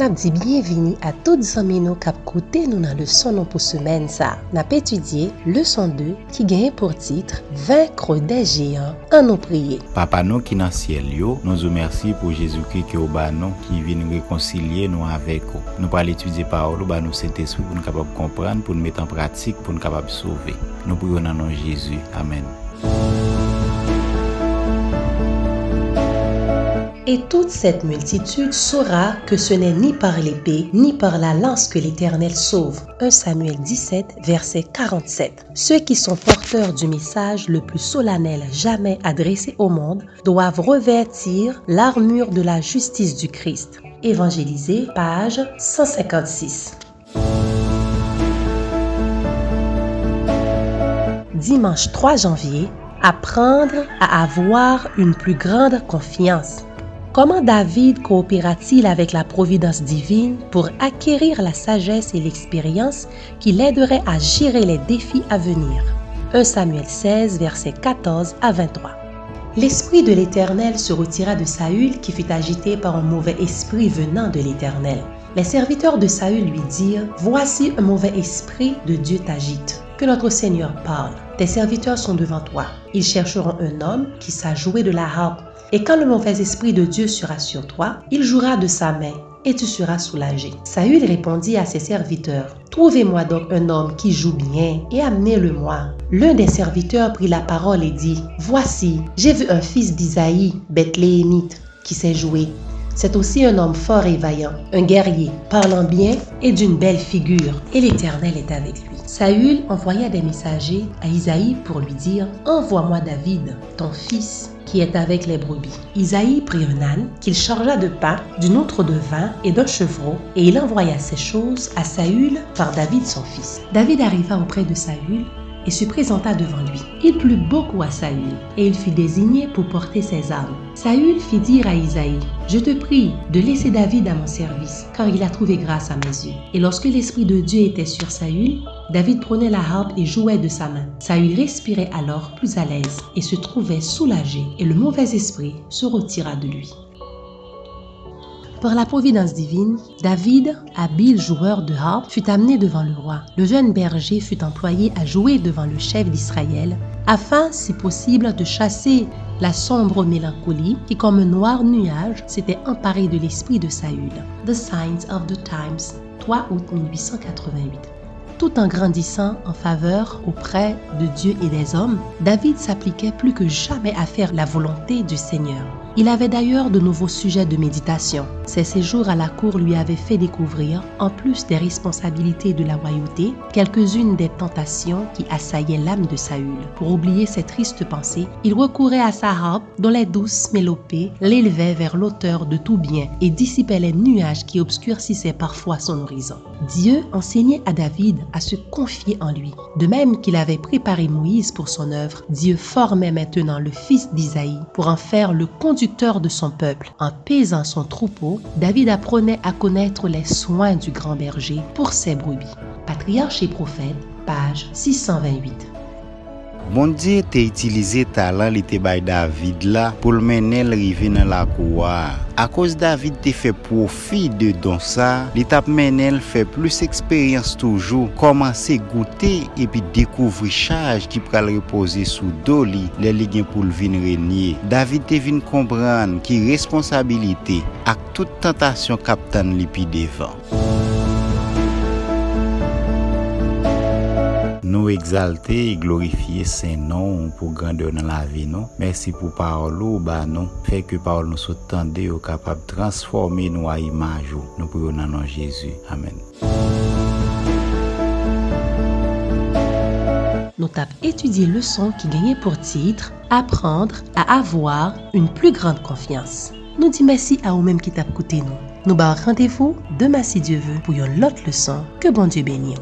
Nap 0.00 0.16
di 0.16 0.30
bienvini 0.32 0.94
a 1.04 1.12
tout 1.12 1.42
zanmen 1.44 1.84
nou 1.84 1.96
kap 2.00 2.16
koute 2.24 2.62
nou 2.64 2.80
nan 2.80 2.96
leson 2.96 3.34
nou 3.36 3.44
pou 3.44 3.60
semen 3.60 4.06
sa. 4.08 4.30
Nap 4.56 4.72
etudye 4.72 5.26
leson 5.44 5.92
2 5.98 6.14
ki 6.32 6.46
genye 6.48 6.70
pou 6.72 6.96
titre 6.96 7.42
Vinkro 7.66 8.16
de 8.30 8.38
Géant 8.48 9.12
an 9.12 9.28
nou 9.28 9.36
priye. 9.44 9.76
Papa 9.92 10.22
nou 10.24 10.40
ki 10.40 10.56
nan 10.56 10.72
siel 10.72 11.10
yo, 11.12 11.34
nou 11.44 11.60
zou 11.60 11.68
mersi 11.74 12.14
pou 12.22 12.32
Jezouki 12.32 12.80
ki 12.88 12.96
ou 12.96 13.12
ba 13.12 13.26
nou 13.28 13.52
ki 13.66 13.82
vi 13.84 13.98
nou 14.00 14.16
rekoncilie 14.16 14.88
nou 14.88 15.04
avek 15.04 15.44
ou. 15.52 15.60
Nou 15.76 15.92
pal 15.92 16.08
etudye 16.14 16.48
paolo 16.48 16.88
ba 16.88 17.02
nou 17.04 17.12
sente 17.12 17.44
sou 17.44 17.60
pou 17.66 17.76
nou 17.76 17.84
kapap 17.84 18.16
kompran, 18.16 18.64
pou 18.64 18.72
nou 18.72 18.88
met 18.88 19.04
an 19.04 19.10
pratik, 19.10 19.60
pou 19.66 19.76
nou 19.76 19.84
kapap 19.84 20.08
souve. 20.08 20.56
Nou 20.88 20.96
priyo 20.96 21.20
nan 21.20 21.44
nou 21.44 21.52
Jezou. 21.60 22.00
Amen. 22.16 22.48
Et 27.12 27.22
toute 27.28 27.50
cette 27.50 27.82
multitude 27.82 28.52
saura 28.52 29.14
que 29.26 29.36
ce 29.36 29.52
n'est 29.52 29.72
ni 29.72 29.92
par 29.92 30.20
l'épée, 30.20 30.70
ni 30.72 30.92
par 30.92 31.18
la 31.18 31.34
lance 31.34 31.66
que 31.66 31.80
l'Éternel 31.80 32.36
sauve. 32.36 32.82
1 33.00 33.10
Samuel 33.10 33.58
17, 33.58 34.18
verset 34.22 34.62
47. 34.72 35.44
Ceux 35.54 35.80
qui 35.80 35.96
sont 35.96 36.14
porteurs 36.14 36.72
du 36.72 36.86
message 36.86 37.48
le 37.48 37.62
plus 37.62 37.80
solennel 37.80 38.44
jamais 38.52 39.00
adressé 39.02 39.56
au 39.58 39.68
monde 39.68 40.04
doivent 40.24 40.60
revêtir 40.60 41.64
l'armure 41.66 42.30
de 42.30 42.42
la 42.42 42.60
justice 42.60 43.16
du 43.16 43.26
Christ. 43.26 43.80
Évangélisé, 44.04 44.86
page 44.94 45.40
156. 45.58 46.78
Dimanche 51.34 51.90
3 51.90 52.14
janvier, 52.18 52.68
apprendre 53.02 53.84
à 53.98 54.22
avoir 54.22 54.86
une 54.96 55.16
plus 55.16 55.34
grande 55.34 55.84
confiance. 55.88 56.66
Comment 57.12 57.40
David 57.40 58.02
coopéra-t-il 58.02 58.86
avec 58.86 59.10
la 59.10 59.24
providence 59.24 59.82
divine 59.82 60.36
pour 60.52 60.68
acquérir 60.78 61.42
la 61.42 61.52
sagesse 61.52 62.14
et 62.14 62.20
l'expérience 62.20 63.08
qui 63.40 63.50
l'aideraient 63.50 64.02
à 64.06 64.20
gérer 64.20 64.60
les 64.60 64.78
défis 64.78 65.24
à 65.28 65.36
venir? 65.36 65.82
1 66.34 66.44
Samuel 66.44 66.86
16, 66.86 67.40
versets 67.40 67.72
14 67.72 68.36
à 68.42 68.52
23. 68.52 68.92
L'esprit 69.56 70.04
de 70.04 70.12
l'Éternel 70.12 70.78
se 70.78 70.92
retira 70.92 71.34
de 71.34 71.44
Saül 71.44 71.98
qui 71.98 72.12
fut 72.12 72.30
agité 72.30 72.76
par 72.76 72.94
un 72.94 73.02
mauvais 73.02 73.34
esprit 73.40 73.88
venant 73.88 74.30
de 74.30 74.38
l'Éternel. 74.38 75.02
Les 75.34 75.42
serviteurs 75.42 75.98
de 75.98 76.06
Saül 76.06 76.44
lui 76.44 76.62
dirent, 76.70 77.08
Voici 77.18 77.72
un 77.76 77.82
mauvais 77.82 78.16
esprit 78.16 78.76
de 78.86 78.94
Dieu 78.94 79.18
t'agite. 79.18 79.82
Que 79.98 80.04
notre 80.04 80.28
Seigneur 80.28 80.72
parle. 80.84 81.14
Tes 81.40 81.46
serviteurs 81.46 81.96
sont 81.96 82.12
devant 82.14 82.40
toi. 82.40 82.66
Ils 82.92 83.02
chercheront 83.02 83.56
un 83.60 83.80
homme 83.80 84.08
qui 84.20 84.30
sache 84.30 84.64
jouer 84.64 84.82
de 84.82 84.90
la 84.90 85.04
harpe 85.04 85.40
et 85.72 85.82
quand 85.82 85.96
le 85.96 86.04
mauvais 86.04 86.38
esprit 86.38 86.74
de 86.74 86.84
Dieu 86.84 87.08
sera 87.08 87.38
sur 87.38 87.66
toi, 87.66 88.00
il 88.10 88.22
jouera 88.22 88.58
de 88.58 88.66
sa 88.66 88.92
main 88.92 89.14
et 89.46 89.54
tu 89.54 89.64
seras 89.64 89.98
soulagé. 89.98 90.50
Saül 90.64 91.02
répondit 91.02 91.56
à 91.56 91.64
ses 91.64 91.78
serviteurs, 91.78 92.58
Trouvez-moi 92.70 93.24
donc 93.24 93.50
un 93.52 93.70
homme 93.70 93.96
qui 93.96 94.12
joue 94.12 94.34
bien 94.34 94.82
et 94.92 95.00
amenez-le-moi. 95.00 95.94
L'un 96.12 96.34
des 96.34 96.46
serviteurs 96.46 97.14
prit 97.14 97.28
la 97.28 97.40
parole 97.40 97.82
et 97.82 97.90
dit, 97.90 98.22
Voici, 98.40 99.00
j'ai 99.16 99.32
vu 99.32 99.46
un 99.48 99.62
fils 99.62 99.96
d'Isaïe, 99.96 100.52
Bethléemite, 100.68 101.62
qui 101.84 101.94
sait 101.94 102.12
jouer. 102.12 102.48
C'est 102.94 103.16
aussi 103.16 103.44
un 103.44 103.56
homme 103.58 103.74
fort 103.74 104.06
et 104.06 104.16
vaillant, 104.16 104.52
un 104.72 104.82
guerrier, 104.82 105.30
parlant 105.48 105.84
bien 105.84 106.16
et 106.42 106.52
d'une 106.52 106.76
belle 106.76 106.98
figure, 106.98 107.60
et 107.72 107.80
l'Éternel 107.80 108.36
est 108.36 108.52
avec 108.52 108.74
lui. 108.88 108.96
Saül 109.06 109.60
envoya 109.68 110.08
des 110.08 110.22
messagers 110.22 110.84
à 111.02 111.06
Isaïe 111.06 111.56
pour 111.64 111.80
lui 111.80 111.94
dire, 111.94 112.28
Envoie-moi 112.46 113.00
David, 113.00 113.56
ton 113.76 113.90
fils, 113.90 114.50
qui 114.66 114.80
est 114.80 114.94
avec 114.94 115.26
les 115.26 115.38
brebis. 115.38 115.80
Isaïe 115.96 116.42
prit 116.42 116.64
un 116.64 116.82
âne 116.82 117.08
qu'il 117.20 117.34
chargea 117.34 117.76
de 117.76 117.88
pain, 117.88 118.16
d'une 118.40 118.56
outre 118.56 118.84
de 118.84 118.94
vin 119.10 119.30
et 119.44 119.52
d'un 119.52 119.66
chevreau, 119.66 120.16
et 120.36 120.44
il 120.44 120.58
envoya 120.60 120.98
ces 120.98 121.16
choses 121.16 121.70
à 121.76 121.84
Saül 121.84 122.38
par 122.54 122.72
David 122.72 123.06
son 123.06 123.22
fils. 123.22 123.62
David 123.72 124.00
arriva 124.00 124.38
auprès 124.38 124.64
de 124.64 124.74
Saül 124.74 125.24
et 125.66 125.70
se 125.70 125.84
présenta 125.84 126.34
devant 126.34 126.62
lui. 126.62 126.80
Il 127.02 127.18
plut 127.18 127.48
beaucoup 127.48 127.82
à 127.82 127.90
Saül, 127.90 128.36
et 128.56 128.66
il 128.66 128.74
fut 128.74 128.90
désigné 128.90 129.48
pour 129.48 129.66
porter 129.66 130.02
ses 130.02 130.32
armes. 130.32 130.56
Saül 130.74 131.20
fit 131.20 131.38
dire 131.38 131.66
à 131.66 131.74
Isaïe, 131.74 132.18
Je 132.48 132.58
te 132.58 132.74
prie 132.74 133.12
de 133.32 133.40
laisser 133.40 133.70
David 133.70 134.08
à 134.08 134.14
mon 134.14 134.26
service, 134.26 134.86
car 134.96 135.08
il 135.08 135.22
a 135.22 135.30
trouvé 135.30 135.56
grâce 135.56 135.90
à 135.90 135.96
mes 135.96 136.28
yeux. 136.28 136.38
Et 136.54 136.60
lorsque 136.60 136.84
l'Esprit 136.84 137.24
de 137.24 137.40
Dieu 137.40 137.62
était 137.62 137.84
sur 137.84 138.10
Saül, 138.10 138.60
David 138.92 139.20
prenait 139.20 139.50
la 139.50 139.60
harpe 139.60 139.92
et 139.96 140.06
jouait 140.06 140.38
de 140.38 140.48
sa 140.48 140.68
main. 140.68 140.86
Saül 140.98 141.34
respirait 141.34 141.90
alors 141.92 142.34
plus 142.34 142.56
à 142.58 142.64
l'aise 142.64 142.98
et 143.16 143.22
se 143.22 143.36
trouvait 143.36 143.80
soulagé, 143.80 144.42
et 144.58 144.64
le 144.64 144.74
mauvais 144.74 145.14
esprit 145.14 145.54
se 145.68 145.86
retira 145.86 146.36
de 146.36 146.48
lui. 146.48 146.74
Par 148.60 148.74
la 148.74 148.84
providence 148.84 149.32
divine, 149.32 149.78
David, 150.02 150.54
habile 150.76 151.18
joueur 151.18 151.62
de 151.62 151.72
harpe, 151.72 152.10
fut 152.10 152.28
amené 152.28 152.58
devant 152.58 152.82
le 152.82 152.92
roi. 152.92 153.22
Le 153.38 153.46
jeune 153.46 153.72
berger 153.72 154.20
fut 154.20 154.44
employé 154.44 154.92
à 155.00 155.06
jouer 155.06 155.38
devant 155.38 155.64
le 155.64 155.78
chef 155.78 156.10
d'Israël, 156.10 156.76
afin, 157.06 157.50
si 157.52 157.72
possible, 157.72 158.34
de 158.34 158.44
chasser 158.44 159.06
la 159.40 159.54
sombre 159.54 160.04
mélancolie 160.04 160.76
qui, 160.86 160.94
comme 160.94 161.20
un 161.20 161.24
noir 161.24 161.64
nuage, 161.64 162.22
s'était 162.26 162.58
emparé 162.66 163.08
de 163.08 163.16
l'esprit 163.16 163.58
de 163.58 163.70
Saül. 163.70 164.12
The 164.44 164.52
Signs 164.52 165.10
of 165.10 165.26
the 165.26 165.42
Times, 165.42 165.98
3 166.18 166.46
août 166.50 166.70
1888 166.70 167.99
tout 168.40 168.58
en 168.58 168.68
grandissant 168.68 169.36
en 169.44 169.52
faveur 169.52 170.22
auprès 170.26 170.74
de 170.98 171.04
Dieu 171.14 171.36
et 171.42 171.48
des 171.48 171.74
hommes, 171.74 171.98
David 172.22 172.56
s'appliquait 172.56 173.12
plus 173.12 173.34
que 173.34 173.46
jamais 173.46 173.92
à 173.98 174.06
faire 174.06 174.32
la 174.32 174.46
volonté 174.46 175.02
du 175.02 175.18
Seigneur. 175.18 175.62
Il 175.98 176.08
avait 176.08 176.30
d'ailleurs 176.30 176.70
de 176.70 176.80
nouveaux 176.80 177.06
sujets 177.06 177.44
de 177.44 177.58
méditation. 177.58 178.24
Ses 178.46 178.64
séjours 178.64 179.10
à 179.10 179.14
la 179.14 179.28
cour 179.28 179.58
lui 179.58 179.74
avaient 179.74 179.94
fait 179.94 180.16
découvrir, 180.16 180.82
en 180.98 181.10
plus 181.10 181.46
des 181.48 181.58
responsabilités 181.58 182.54
de 182.54 182.64
la 182.64 182.76
royauté, 182.76 183.34
quelques-unes 183.52 184.16
des 184.16 184.30
tentations 184.30 185.04
qui 185.12 185.26
assaillaient 185.28 185.76
l'âme 185.76 186.06
de 186.06 186.16
Saül. 186.16 186.56
Pour 186.76 186.92
oublier 186.92 187.26
ces 187.26 187.42
tristes 187.42 187.84
pensées, 187.84 188.26
il 188.42 188.54
recourait 188.54 189.02
à 189.02 189.12
sa 189.12 189.32
harpe 189.32 189.64
dont 189.78 189.90
les 189.90 190.06
douces 190.06 190.50
mélopées 190.54 191.12
l'élevaient 191.20 191.74
vers 191.74 191.94
l'auteur 191.94 192.46
de 192.46 192.56
tout 192.56 192.78
bien 192.78 193.08
et 193.20 193.28
dissipaient 193.28 193.80
les 193.80 193.92
nuages 193.92 194.46
qui 194.46 194.60
obscurcissaient 194.60 195.34
parfois 195.34 195.78
son 195.78 195.98
horizon. 195.98 196.38
Dieu 196.68 197.04
enseignait 197.12 197.62
à 197.66 197.72
David 197.72 198.18
à 198.32 198.40
se 198.40 198.56
confier 198.56 199.16
en 199.20 199.32
lui. 199.32 199.52
De 199.76 199.86
même 199.86 200.20
qu'il 200.20 200.36
avait 200.36 200.58
préparé 200.58 201.08
Moïse 201.08 201.52
pour 201.52 201.68
son 201.68 201.90
œuvre, 201.92 202.22
Dieu 202.28 202.56
formait 202.56 203.12
maintenant 203.12 203.58
le 203.58 203.70
fils 203.70 204.12
d'Isaïe 204.12 204.60
pour 204.74 204.88
en 204.88 204.96
faire 204.96 205.32
le 205.32 205.46
conducteur 205.46 206.20
de 206.20 206.28
son 206.28 206.50
peuple. 206.50 206.92
En 206.98 207.10
paisant 207.10 207.64
son 207.64 207.84
troupeau, 207.84 208.40
David 208.56 208.88
apprenait 208.88 209.40
à 209.42 209.52
connaître 209.52 210.08
les 210.08 210.24
soins 210.24 210.76
du 210.76 210.90
grand 210.90 211.16
berger 211.16 211.60
pour 211.74 211.92
ses 211.92 212.14
brebis. 212.14 212.46
Patriarche 212.86 213.42
et 213.42 213.48
prophète, 213.48 213.96
page 214.26 214.68
628. 214.72 215.79
Bon 216.70 216.92
diye 216.94 217.24
te 217.26 217.40
itilize 217.48 218.04
talan 218.14 218.52
li 218.54 218.60
te 218.62 218.78
bay 218.82 219.00
David 219.02 219.64
la 219.66 219.88
pou 220.02 220.14
l 220.14 220.20
menel 220.22 220.70
rive 220.76 221.08
nan 221.10 221.32
la 221.32 221.40
kouwa. 221.48 221.94
A 222.38 222.46
koz 222.52 222.76
David 222.78 223.18
te 223.24 223.32
fe 223.34 223.50
profi 223.66 224.28
de 224.40 224.52
don 224.64 224.78
sa, 224.80 225.26
li 225.34 225.42
tap 225.48 225.66
menel 225.66 226.20
fe 226.22 226.44
plus 226.54 226.78
eksperyans 226.86 227.56
toujou, 227.60 228.06
komanse 228.20 228.78
goute 228.92 229.32
epi 229.60 229.82
dekouvri 229.96 230.52
chaj 230.54 231.10
ki 231.10 231.24
pral 231.26 231.50
repose 231.50 232.06
sou 232.08 232.30
do 232.46 232.62
li 232.68 232.86
le 233.02 233.16
li 233.18 233.28
gen 233.34 233.48
pou 233.50 233.66
l 233.66 233.74
vin 233.74 233.98
renyen. 234.06 234.60
David 234.70 235.08
te 235.10 235.18
vin 235.26 235.42
kompran 235.50 236.20
ki 236.26 236.44
responsabilite 236.46 237.60
ak 237.90 238.12
tout 238.14 238.40
tentasyon 238.46 239.02
kapten 239.04 239.56
li 239.58 239.66
pi 239.66 239.90
devan. 239.90 240.69
Nou 244.70 244.86
exalte 244.86 245.50
e 245.50 245.70
glorifiye 245.82 246.44
sen 246.46 246.84
nou 246.86 247.24
pou 247.34 247.50
grandeur 247.58 247.90
nan 247.90 248.06
la 248.06 248.20
vi 248.30 248.44
nou. 248.46 248.68
Mersi 248.78 249.10
pou 249.10 249.32
parol 249.34 249.80
ou 249.82 249.98
ba 250.06 250.20
nou. 250.30 250.46
Fek 250.68 250.92
yo 250.94 251.00
parol 251.02 251.26
nou 251.32 251.40
sou 251.42 251.58
tende 251.72 252.04
yo 252.04 252.20
kapab 252.22 252.60
transforme 252.70 253.48
nou 253.50 253.66
a 253.66 253.80
imaj 253.82 254.28
ou. 254.30 254.44
Nou 254.60 254.70
pou 254.70 254.84
yo 254.84 254.92
nanon 254.94 255.26
Jezu. 255.26 255.72
Amen. 255.90 256.14
Nou 260.54 260.70
tap 260.70 260.94
etudie 261.02 261.48
le 261.50 261.64
son 261.66 261.90
ki 261.98 262.12
genye 262.14 262.36
pou 262.38 262.54
titre 262.62 263.10
Aprendre 263.34 264.04
a 264.14 264.28
avoir 264.38 264.94
une 265.18 265.26
plus 265.34 265.50
grande 265.50 265.82
konfians. 265.82 266.52
Nou 266.78 266.94
di 266.94 267.02
mersi 267.02 267.40
a 267.42 267.56
ou 267.56 267.66
menm 267.66 267.82
ki 267.82 267.96
tap 267.98 268.14
koute 268.14 268.38
nou. 268.46 268.54
Nou 268.86 268.94
ba 268.94 269.16
randevou, 269.24 269.74
deman 269.98 270.22
si 270.22 270.38
Dieu 270.38 270.62
veut, 270.62 270.78
pou 270.86 270.94
yon 270.94 271.18
lot 271.18 271.42
le 271.42 271.50
son. 271.50 271.82
Ke 271.98 272.14
bon 272.14 272.30
Dieu 272.30 272.46
benye. 272.46 272.78